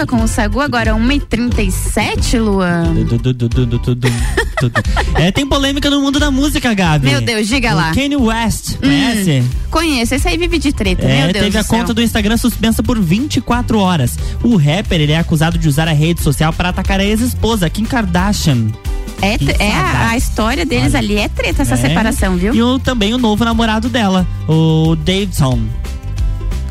volta 0.06 0.08
com 0.08 0.24
o 0.24 0.28
Sagu, 0.28 0.62
agora 0.62 0.94
1h37, 0.94 2.40
Luan. 2.40 2.94
é, 5.16 5.32
tem 5.32 5.46
polêmica 5.46 5.90
no 5.90 6.02
mundo 6.02 6.20
da 6.20 6.30
música, 6.32 6.74
Gabi. 6.74 7.08
Meu 7.08 7.22
Deus, 7.22 7.48
diga 7.48 7.74
o 7.74 7.76
lá. 7.76 7.94
Kanye 7.94 8.16
West, 8.16 8.76
hum. 8.76 8.78
conhece? 8.82 9.32
Hum, 9.42 9.50
conheço, 9.72 10.16
esse 10.16 10.28
aí 10.28 10.38
vive 10.38 10.60
de 10.60 10.72
treta, 10.72 11.06
é, 11.06 11.24
meu 11.24 11.34
Deus. 11.34 11.46
Teve 11.46 11.58
a 11.58 11.64
céu. 11.64 11.80
conta 11.80 11.94
do 11.94 12.02
Instagram 12.02 12.38
suspensa 12.38 12.82
por 12.82 13.00
24 13.00 13.80
horas. 13.80 14.18
O 14.44 14.56
rapper, 14.56 15.02
ele 15.02 15.12
é 15.12 15.18
acusado 15.18 15.58
de 15.58 15.68
usar 15.68 15.88
a 15.88 15.94
rede 15.94 16.22
social 16.22 16.54
para 16.54 16.70
atacar 16.70 17.00
a 17.00 17.04
ex-esposa, 17.04 17.70
Kim 17.70 17.86
Kardashian. 17.86 18.68
É, 19.22 19.64
é 19.64 19.72
a, 19.72 20.10
a, 20.10 20.18
história 20.18 20.66
deles 20.66 20.94
Olha. 20.94 21.00
ali 21.00 21.18
é 21.18 21.30
treta 21.30 21.62
essa 21.62 21.76
é. 21.76 21.78
separação, 21.78 22.36
viu? 22.36 22.54
E 22.54 22.62
o, 22.62 22.78
também 22.78 23.14
o 23.14 23.18
novo 23.18 23.44
namorado 23.46 23.90
dela, 23.90 24.28
o 24.48 24.96
Davidson 24.96 25.62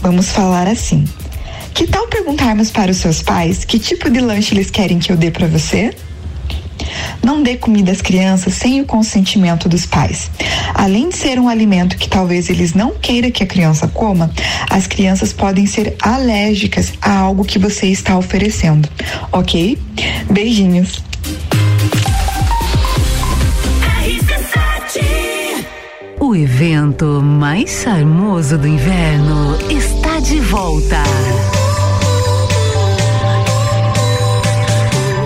Vamos 0.00 0.28
falar 0.28 0.68
assim. 0.68 1.04
Que 1.74 1.84
tal 1.88 2.06
perguntarmos 2.06 2.70
para 2.70 2.92
os 2.92 2.98
seus 2.98 3.22
pais 3.22 3.64
que 3.64 3.76
tipo 3.76 4.08
de 4.08 4.20
lanche 4.20 4.54
eles 4.54 4.70
querem 4.70 5.00
que 5.00 5.10
eu 5.10 5.16
dê 5.16 5.32
pra 5.32 5.48
você? 5.48 5.92
Não 7.22 7.42
dê 7.42 7.56
comida 7.56 7.92
às 7.92 8.00
crianças 8.00 8.54
sem 8.54 8.80
o 8.80 8.84
consentimento 8.84 9.68
dos 9.68 9.84
pais. 9.86 10.30
Além 10.74 11.08
de 11.08 11.16
ser 11.16 11.38
um 11.38 11.48
alimento 11.48 11.96
que 11.96 12.08
talvez 12.08 12.48
eles 12.48 12.74
não 12.74 12.92
queiram 12.94 13.30
que 13.30 13.42
a 13.42 13.46
criança 13.46 13.88
coma, 13.88 14.30
as 14.70 14.86
crianças 14.86 15.32
podem 15.32 15.66
ser 15.66 15.96
alérgicas 16.02 16.92
a 17.00 17.18
algo 17.18 17.44
que 17.44 17.58
você 17.58 17.86
está 17.86 18.16
oferecendo, 18.16 18.88
ok? 19.32 19.78
Beijinhos. 20.30 21.02
O 26.20 26.34
evento 26.36 27.22
mais 27.22 27.70
charmoso 27.82 28.58
do 28.58 28.68
inverno 28.68 29.56
está 29.70 30.20
de 30.20 30.38
volta. 30.40 31.02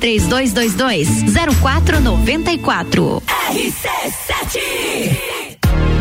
3222 0.00 1.30
0494. 1.62 3.22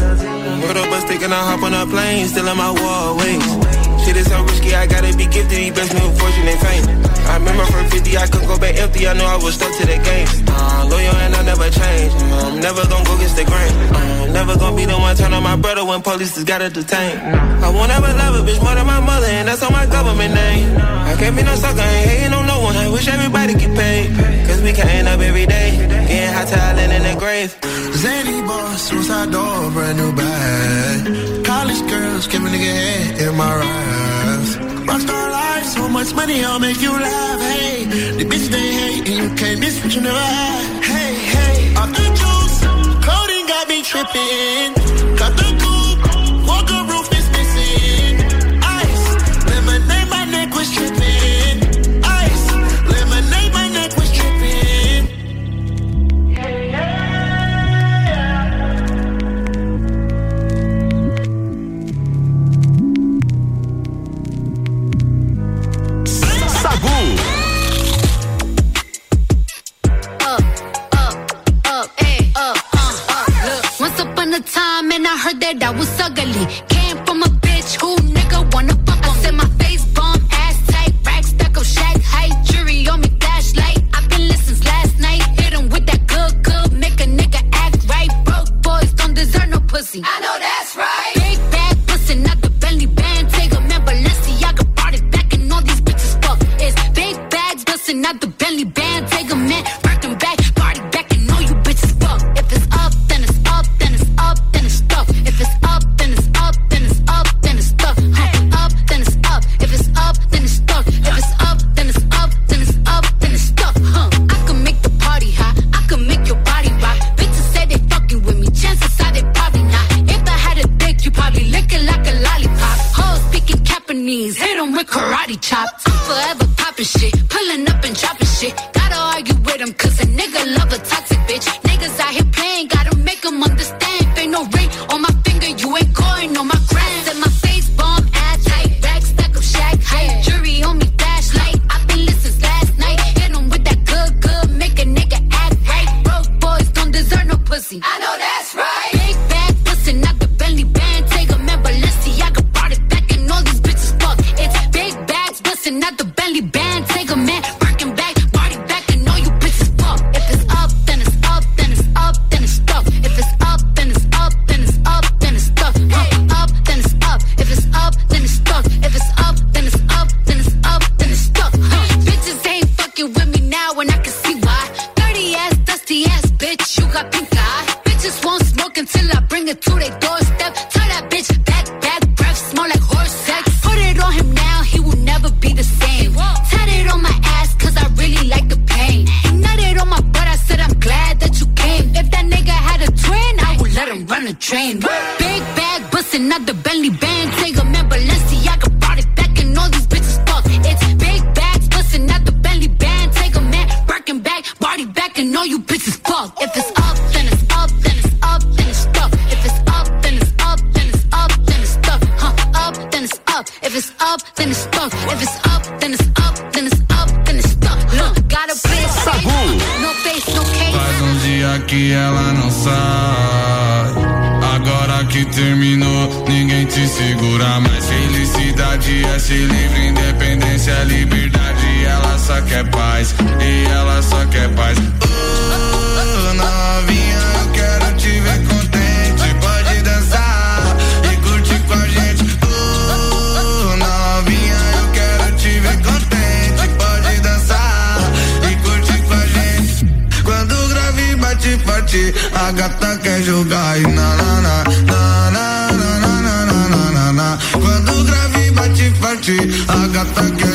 Put 0.68 0.78
up 0.78 0.92
a 0.92 1.02
stick 1.02 1.22
and 1.22 1.34
I 1.34 1.42
hop 1.50 1.64
on 1.64 1.74
a 1.74 1.86
plane, 1.86 2.28
still 2.28 2.48
in 2.48 2.58
my 2.58 2.72
wall, 2.72 3.18
wait. 3.18 3.87
To 4.08 4.14
this 4.14 4.32
so 4.32 4.42
risky, 4.42 4.72
I 4.74 4.88
gotta 4.88 5.12
be 5.18 5.28
gifted. 5.28 5.60
He 5.60 5.70
best 5.70 5.92
me 5.92 6.00
with 6.00 6.16
fortune 6.16 6.48
and 6.48 6.60
fame. 6.64 6.86
I 7.28 7.36
remember 7.44 7.66
from 7.68 7.92
50, 7.92 8.16
I 8.16 8.26
couldn't 8.32 8.48
go 8.48 8.58
back 8.58 8.80
empty. 8.80 9.06
I 9.06 9.12
know 9.12 9.26
I 9.26 9.36
was 9.36 9.56
stuck 9.56 9.68
to 9.68 9.84
the 9.84 10.00
game. 10.00 10.28
Uh, 10.48 10.88
loyal 10.88 11.12
and 11.28 11.36
I 11.36 11.44
never 11.44 11.68
change. 11.68 12.14
I'm 12.40 12.56
never 12.64 12.88
gonna 12.88 13.04
go 13.04 13.20
against 13.20 13.36
the 13.36 13.44
grain. 13.44 13.74
Uh, 13.92 14.24
I'm 14.24 14.32
never 14.32 14.56
gonna 14.56 14.78
be 14.80 14.86
the 14.86 14.96
one 14.96 15.14
turn 15.18 15.34
on 15.34 15.44
my 15.44 15.58
brother 15.58 15.84
when 15.84 16.02
police 16.02 16.36
just 16.36 16.48
gotta 16.48 16.70
detain. 16.70 17.20
I 17.20 17.68
won't 17.68 17.92
ever 17.92 18.08
love 18.08 18.40
a 18.40 18.48
bitch 18.48 18.64
more 18.64 18.76
than 18.80 18.88
my 18.88 19.02
mother, 19.04 19.28
and 19.28 19.46
that's 19.46 19.62
on 19.62 19.74
my 19.74 19.86
government 19.86 20.34
name. 20.34 20.78
I 20.80 21.14
can't 21.20 21.36
be 21.36 21.44
no 21.44 21.56
sucker, 21.56 21.84
ain't 21.84 22.08
hating 22.08 22.32
on 22.32 22.48
no 22.48 22.62
one. 22.64 22.78
I 22.78 22.88
wish 22.88 23.10
everybody 23.10 23.60
get 23.60 23.76
paid. 23.76 24.08
Cause 24.48 24.62
we 24.64 24.72
can 24.72 24.88
end 24.88 25.10
up 25.10 25.20
every 25.20 25.48
day. 25.48 25.84
Getting 26.08 26.32
hot 26.32 26.48
to 26.48 26.96
in 26.96 27.04
the 27.04 27.16
grave. 27.20 27.52
Zany 27.92 28.40
boss, 28.48 28.88
suicide 28.88 29.32
door, 29.36 29.70
brand 29.76 29.98
new 30.00 30.16
bag. 30.16 31.37
College 31.48 31.90
girls, 31.90 32.28
give 32.28 32.44
a 32.44 32.50
nigga 32.50 32.60
head 32.60 33.22
in 33.22 33.38
my 33.38 33.46
eyes. 33.46 34.58
Rockstar 34.86 35.32
life, 35.32 35.64
so 35.64 35.88
much 35.88 36.14
money, 36.14 36.44
I'll 36.44 36.60
make 36.60 36.82
you 36.82 36.92
laugh. 36.92 37.40
Hey, 37.40 37.86
the 38.18 38.26
bitch 38.26 38.50
they 38.50 38.68
hate, 38.80 39.08
and 39.08 39.18
you 39.18 39.30
can't 39.36 39.60
miss 39.62 39.82
what 39.82 39.96
you 39.96 40.02
never 40.02 40.20
had. 40.20 40.84
Hey, 40.84 41.14
hey, 41.16 41.76
off 41.76 41.90
the 42.00 42.08
juice, 42.20 42.58
coding 43.08 43.46
got 43.48 43.66
me 43.70 43.82
tripping. 43.82 44.74
Got 45.16 45.38
the 45.38 45.67
I 259.20 259.90
got 259.92 260.06
that. 260.16 260.47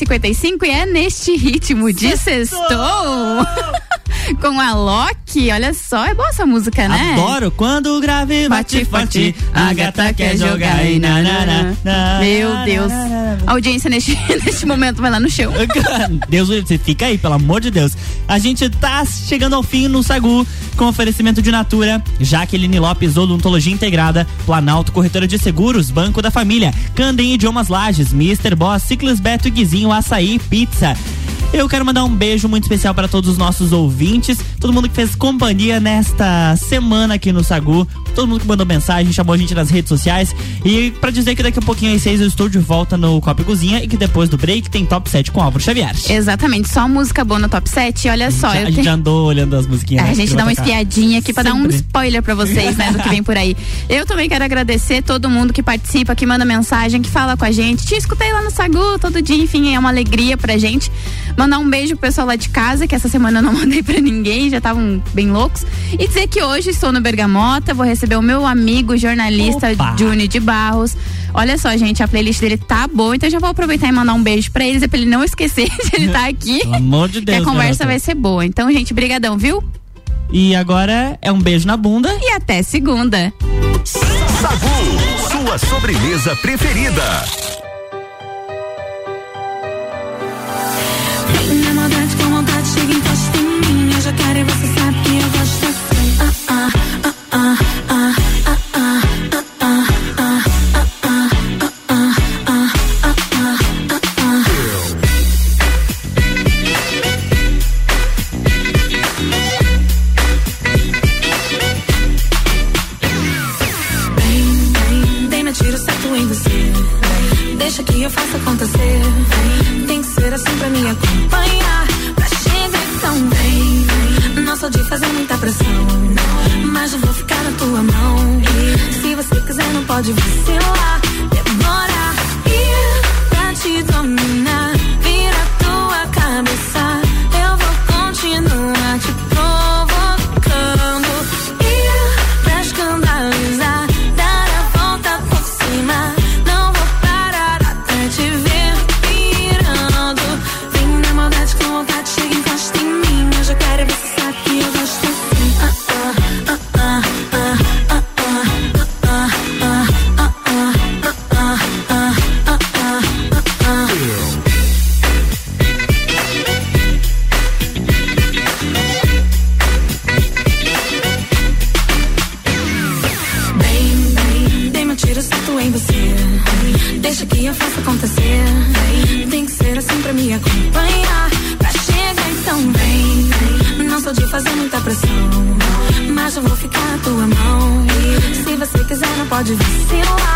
55 0.00 0.64
e 0.64 0.70
é 0.70 0.86
neste 0.86 1.36
ritmo 1.36 1.92
de 1.92 2.16
sextou. 2.16 2.58
sextou. 2.58 3.79
Com 4.40 4.60
a 4.60 4.74
Loki, 4.74 5.50
olha 5.50 5.74
só, 5.74 6.04
é 6.06 6.14
boa 6.14 6.28
essa 6.28 6.46
música, 6.46 6.88
né? 6.88 7.14
Adoro 7.14 7.50
quando 7.50 7.96
o 7.96 8.00
grave 8.00 8.48
bate 8.48 8.84
forte, 8.84 9.34
a 9.52 9.72
gata 9.72 10.12
quer 10.12 10.36
jogar 10.36 10.84
e 10.84 10.98
na, 10.98 11.20
na, 11.22 11.46
na, 11.46 11.74
na, 11.84 12.20
Meu 12.20 12.64
Deus. 12.64 12.92
A 13.46 13.52
audiência 13.52 13.90
neste, 13.90 14.16
neste 14.44 14.66
momento 14.66 15.00
vai 15.00 15.10
lá 15.10 15.18
no 15.18 15.28
chão. 15.28 15.52
Deus, 16.28 16.48
você 16.48 16.78
fica 16.78 17.06
aí, 17.06 17.18
pelo 17.18 17.34
amor 17.34 17.60
de 17.60 17.70
Deus. 17.70 17.92
A 18.28 18.38
gente 18.38 18.68
tá 18.70 19.04
chegando 19.04 19.56
ao 19.56 19.62
fim 19.62 19.88
no 19.88 20.02
Sagu 20.02 20.46
com 20.76 20.86
oferecimento 20.86 21.42
de 21.42 21.50
Natura, 21.50 22.02
Jaqueline 22.20 22.78
Lopes, 22.78 23.16
Odontologia 23.16 23.72
Integrada, 23.72 24.26
Planalto 24.46 24.92
Corretora 24.92 25.26
de 25.26 25.38
Seguros, 25.38 25.90
Banco 25.90 26.22
da 26.22 26.30
Família, 26.30 26.72
Candem 26.94 27.34
Idiomas 27.34 27.68
Lages, 27.68 28.12
Mr. 28.12 28.54
Boss, 28.54 28.84
Ciclis 28.84 29.20
Beto 29.20 29.48
e 29.48 29.50
Guizinho, 29.50 29.92
Açaí, 29.92 30.38
Pizza. 30.38 30.96
Eu 31.52 31.68
quero 31.68 31.84
mandar 31.84 32.04
um 32.04 32.14
beijo 32.14 32.48
muito 32.48 32.62
especial 32.64 32.94
para 32.94 33.08
todos 33.08 33.28
os 33.28 33.36
nossos 33.36 33.72
ouvintes, 33.72 34.38
todo 34.60 34.72
mundo 34.72 34.88
que 34.88 34.94
fez 34.94 35.16
companhia 35.16 35.80
nesta 35.80 36.54
semana 36.56 37.14
aqui 37.14 37.32
no 37.32 37.42
Sagu, 37.42 37.86
todo 38.12 38.26
mundo 38.28 38.40
que 38.40 38.46
mandou 38.46 38.66
mensagem, 38.66 39.12
chamou 39.12 39.34
a 39.34 39.38
gente 39.38 39.54
nas 39.54 39.70
redes 39.70 39.88
sociais 39.88 40.34
e 40.64 40.90
para 40.92 41.10
dizer 41.10 41.34
que 41.34 41.42
daqui 41.42 41.58
a 41.58 41.62
pouquinho 41.62 41.94
às 41.94 42.02
seis 42.02 42.20
eu 42.20 42.26
estou 42.26 42.48
de 42.48 42.58
volta 42.58 42.96
no 42.96 43.20
Copa 43.20 43.42
e 43.42 43.44
Cozinha 43.44 43.82
e 43.82 43.88
que 43.88 43.96
depois 43.96 44.28
do 44.28 44.36
break 44.36 44.70
tem 44.70 44.84
Top 44.86 45.08
7 45.08 45.30
com 45.30 45.40
Álvaro 45.42 45.62
Xavier. 45.62 45.94
Exatamente, 46.08 46.68
só 46.68 46.88
música 46.88 47.24
boa 47.24 47.38
no 47.38 47.48
top 47.48 47.68
7. 47.68 48.08
Olha 48.08 48.30
só, 48.30 48.50
Já- 48.52 48.60
eu 48.62 48.66
a 48.66 48.70
gente 48.70 48.82
tenho. 48.82 48.94
andou 48.94 49.26
olhando 49.26 49.54
as 49.56 49.66
musiquinhas. 49.66 50.04
A 50.04 50.08
né, 50.08 50.14
gente 50.14 50.30
que 50.30 50.36
dá 50.36 50.42
uma 50.44 50.52
espiadinha 50.52 51.18
aqui 51.18 51.32
pra 51.32 51.42
dar 51.42 51.54
um 51.54 51.66
spoiler 51.68 52.22
pra 52.22 52.34
vocês, 52.34 52.76
né, 52.76 52.92
do 52.92 52.98
que 53.00 53.08
vem 53.08 53.22
por 53.22 53.36
aí. 53.36 53.56
Eu 53.88 54.04
também 54.06 54.28
quero 54.28 54.44
agradecer 54.44 55.02
todo 55.02 55.28
mundo 55.30 55.52
que 55.52 55.62
participa, 55.62 56.14
que 56.14 56.26
manda 56.26 56.44
mensagem, 56.44 57.00
que 57.02 57.08
fala 57.10 57.36
com 57.36 57.44
a 57.44 57.50
gente. 57.52 57.86
Te 57.86 57.94
escutei 57.94 58.32
lá 58.32 58.42
no 58.42 58.50
Sagu 58.50 58.98
todo 58.98 59.20
dia, 59.22 59.36
enfim, 59.42 59.74
é 59.74 59.78
uma 59.78 59.88
alegria 59.88 60.36
pra 60.36 60.56
gente. 60.58 60.90
Mandar 61.36 61.58
um 61.58 61.68
beijo 61.68 61.96
pro 61.96 62.08
pessoal 62.08 62.26
lá 62.26 62.36
de 62.36 62.48
casa, 62.48 62.86
que 62.86 62.94
essa 62.94 63.08
semana 63.08 63.38
eu 63.38 63.42
não 63.42 63.52
mandei 63.58 63.82
pra 63.82 64.00
ninguém, 64.00 64.50
já 64.50 64.58
estavam 64.58 65.02
bem 65.14 65.30
loucos. 65.30 65.64
E 65.92 66.06
dizer 66.08 66.26
que 66.28 66.42
hoje 66.42 66.70
estou 66.70 66.92
no 66.92 67.00
Bergamota, 67.00 67.72
vou 67.74 67.84
receber 67.86 67.99
o 68.18 68.22
meu 68.22 68.46
amigo 68.46 68.96
jornalista 68.96 69.70
Opa! 69.72 69.96
Juni 69.98 70.26
de 70.28 70.40
Barros. 70.40 70.96
Olha 71.32 71.56
só, 71.58 71.76
gente, 71.76 72.02
a 72.02 72.08
playlist 72.08 72.40
dele 72.40 72.56
tá 72.56 72.88
boa, 72.88 73.14
então 73.14 73.26
eu 73.28 73.30
já 73.32 73.38
vou 73.38 73.48
aproveitar 73.50 73.88
e 73.88 73.92
mandar 73.92 74.14
um 74.14 74.22
beijo 74.22 74.50
pra 74.50 74.64
eles, 74.64 74.82
é 74.82 74.88
pra 74.88 74.98
ele 74.98 75.08
não 75.08 75.22
esquecer 75.22 75.68
de 75.84 75.90
ele 75.96 76.08
tá 76.08 76.26
aqui. 76.26 76.58
Pelo 76.60 76.74
amor 76.74 77.08
de 77.08 77.18
E 77.18 77.20
Deus. 77.22 77.38
a 77.40 77.44
conversa 77.44 77.84
garota. 77.84 77.86
vai 77.86 77.98
ser 77.98 78.14
boa. 78.14 78.44
Então, 78.44 78.70
gente, 78.72 78.92
brigadão, 78.92 79.38
viu? 79.38 79.62
E 80.32 80.54
agora 80.54 81.18
é 81.20 81.30
um 81.32 81.40
beijo 81.40 81.66
na 81.66 81.76
bunda. 81.76 82.08
E 82.20 82.30
até 82.32 82.62
segunda. 82.62 83.32
Sagu, 83.84 85.28
sua 85.30 85.58
sobremesa 85.58 86.36
preferida. 86.36 87.02
Na 91.64 91.74
maldade 91.74 92.16
com 92.16 92.30
vontade, 92.30 92.68
chega 92.68 92.92
em 92.92 93.74
mim. 93.74 93.92
Eu 93.94 94.00
já 94.00 94.12
quero 94.12 94.38
e 94.38 94.44
você 94.44 94.66
pressão. 184.82 185.08
Mas 186.14 186.36
eu 186.36 186.42
vou 186.42 186.56
ficar 186.56 186.94
à 186.94 186.98
tua 186.98 187.26
mão. 187.26 187.86
Se 188.44 188.56
você 188.56 188.84
quiser, 188.84 189.16
não 189.18 189.26
pode 189.26 189.54
vir. 189.54 189.64
Se 189.64 189.96
não 190.08 190.29